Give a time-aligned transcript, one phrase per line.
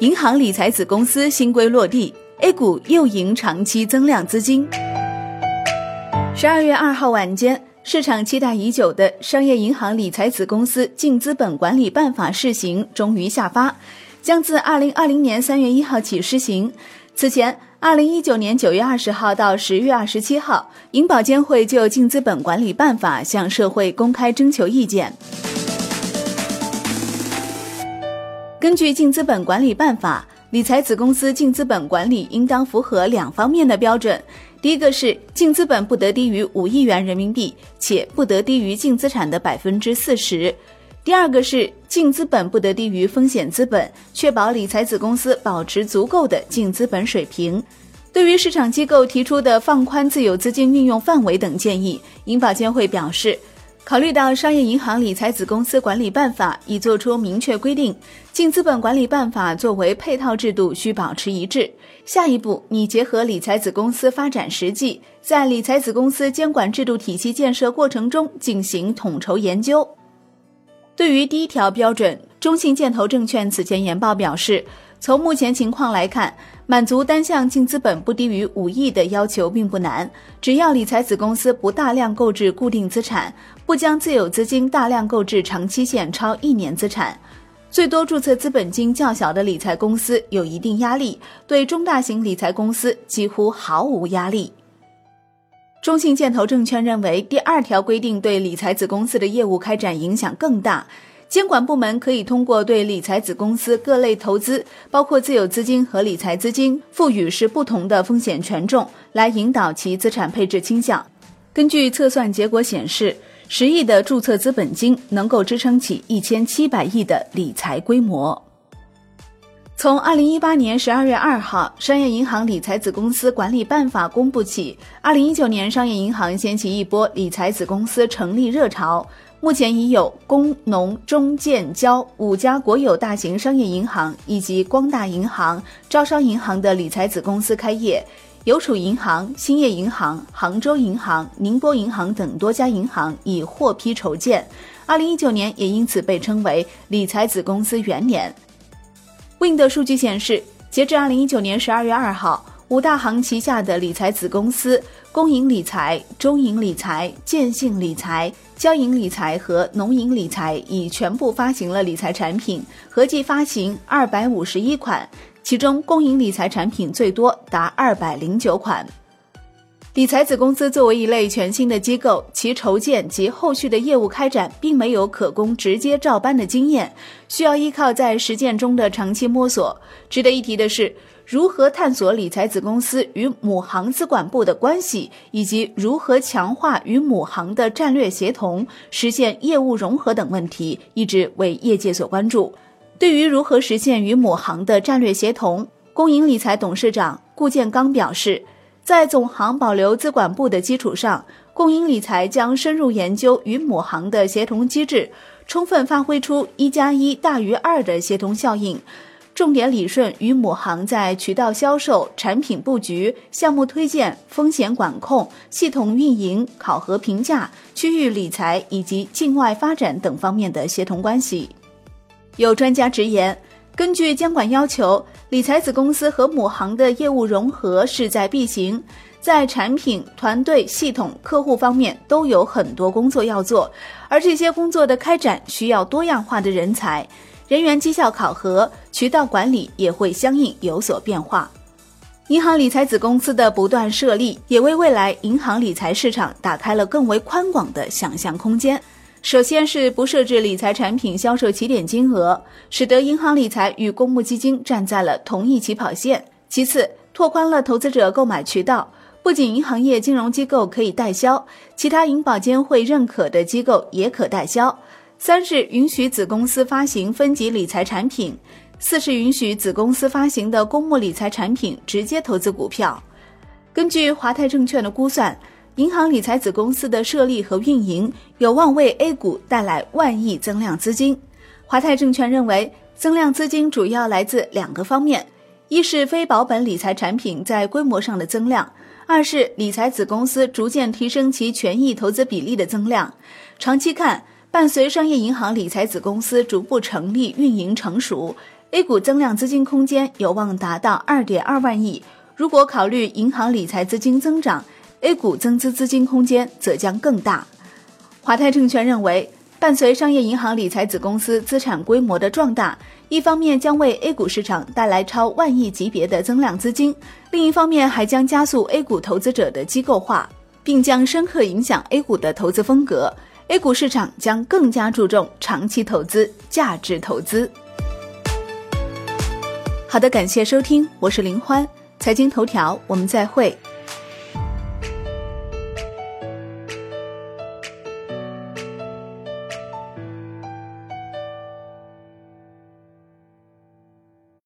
[0.00, 4.64] 银行理财子公司新规落地，A 股又迎长期增量资金。
[6.36, 13.74] 十二月二号晚间，市场期待已久的商业银行理财子公司净资本管理办法试行终于下发，
[14.22, 16.72] 将自二零二零年三月一号起施行。
[17.16, 25.12] 此前，二零一九年九月二十号到十月二十七号，银保监会就净资本管理办法向社会公开征求意见。
[28.60, 34.20] 根据净资本管理办法，理财子公司净资本管理应当符合两方面的标准：
[34.60, 40.52] 第一个是净资本不得低于五亿元人民币，且不得低于净资产的百分之四十；
[41.04, 47.62] 第二个是净资本不得低于风险资本，确保理财子公司保持足够的净资本水平。
[48.12, 53.38] 对于市场机构提出的放宽自有资金运用范围等建议，银保监会表示。
[53.84, 57.94] 考虑到《商业银行理财子公司管理办法》已作出明确规定，
[58.32, 61.70] 净资本管理办法作为配套制度需保持一致。
[62.04, 69.88] 下一步拟结合理财子公司发展实际，在理财子公司监管制度体系建设过程中进行统筹研究。
[70.94, 74.64] 对于第一条标准，中信建投证券此前研报表示。
[75.00, 76.34] 从目前情况来看，
[76.66, 80.10] 满足单项净资本不低于五亿的要求并不难。
[80.40, 83.32] 只要理财子公司不大量购置固定资产，
[83.64, 87.16] 不将自有资金大量购置长期限超一年资产，
[87.70, 94.52] 最多注册资本金较小的理财公司有一定压力，对中大型理财公司几乎毫无压力。
[95.80, 100.84] 中信建投证券认为，第二条规定对理财子公司的业务开展影响更大。
[101.28, 111.04] 监管部门可以通过对理财子公司各类投资，包括自有资金和理财资金，赋予是不同的风险权重，来引导其资产配置倾向。
[111.52, 113.14] 根据测算结果显示，
[113.46, 118.47] 十亿的注册资本金能够支撑起一千七百亿的理财规模。
[119.80, 129.06] 从二零一八年十二月二号《商业银行理财子公司管理办法》公布起，二零一九年商业银行掀起一波理财子公司成立热潮。
[129.38, 138.04] 目前已有工农中建交五家国有大型商业银行，以及光大银行、招商银行的理财子公司开业，
[138.46, 144.44] 邮储银行、兴业银行、杭州银行、宁波银行等多家银行已获批筹建。
[144.86, 148.34] 二零一九年也因此被称为理财子公司元年。
[149.38, 152.44] Wind 的数据显示，截至二零一九年十二月二号。
[152.68, 154.78] 五大行旗下的理财子公司
[155.10, 165.08] 公银理财、中银理财、建信理财、交银理财和农银理财已全部发行了理财产品，合计发行二百五十一款，
[165.42, 168.86] 其中公银理财产品最多，达二百零九款。
[169.94, 176.92] 理财子公司作为一类全新的机构，其筹建及后续的业务开展并没有可供直接照搬的经验，
[177.28, 179.80] 需要依靠在实践中的长期摸索。
[180.08, 180.94] 值得一提的是。
[181.30, 192.54] 如何探索理财子公司与母行资管部的关系，以及如何强化与母行的战略协同，实现业务融合等问题，一直为业界所关注。
[192.98, 198.42] 对于如何实现与母行的战略协同，工银理财董事长顾建刚表示，
[198.88, 201.22] 在总行保留资管部的基础上，
[201.52, 205.10] 工银理财将深入研究与母行的协同机制，
[205.46, 208.80] 充分发挥出一加一大于二的协同效应。
[209.34, 221.46] 重点理顺与母行在渠道销售、产品布局、项目推荐、风险管控、系统运营、考核评价、区域理财以及境外发展等方面的协同关系。
[222.38, 223.36] 有专家直言，
[223.78, 228.82] 根据监管要求，理财子公司和母行的业务融合势在必行，
[229.20, 233.70] 在产品、团队、系统、客户方面都有很多工作要做，
[234.08, 237.06] 而这些工作的开展需要多样化的人才。
[237.46, 241.48] 人员绩效考核、渠道管理也会相应有所变化。
[242.26, 248.82] 银行理财子公司的不断设立，也为未来银行理财市场打开了更为宽广的想象空间。
[249.20, 252.40] 首先是不设置理财产品销售起点金额，
[252.70, 256.24] 使得银行理财与公募基金站在了同一起跑线。
[256.48, 258.90] 其次，拓宽了投资者购买渠道，
[259.22, 261.44] 不仅银行业金融机构可以代销，
[261.76, 264.76] 其他银保监会认可的机构也可代销。
[265.18, 268.38] 三是允许子公司发行分级理财产品，
[268.78, 273.02] 四是允许子公司发行的公募理财产品直接投资股票。
[273.72, 275.36] 根据华泰证券的估算，
[275.78, 281.16] 银行理财子公司的设立和运营有望为 A 股带来万亿增量资金。
[281.66, 285.24] 华泰证券认为，增量资金主要来自两个方面：
[285.68, 288.66] 一是非保本理财产品在规模上的增量；
[289.06, 293.14] 二是理财子公司逐渐提升其权益投资比例的增量。
[293.60, 298.34] 长期看，伴随商业银行理财子公司逐步成立、运营成熟
[298.72, 302.02] A 股增量资金空间有望达到二点二万亿。
[302.34, 304.64] 如果考虑银行理财资金增长
[305.00, 307.46] ，A 股增资资金空间则将更大。
[308.22, 312.78] 华泰证券认为，伴随商业银行理财子公司资产规模的壮大，
[313.08, 316.94] 一方面将为 A 股市场带来超万亿级别的增量资金，
[317.30, 320.28] 另一方面还将加速 A 股投资者的机构化，
[320.62, 323.12] 并将深刻影响 A 股的投资风格。
[323.48, 327.50] A 股市场将更加注重长期投资、价值投资。
[329.88, 331.66] 好的，感谢收听，我是林欢。
[331.98, 333.56] 财经头条，我们再会。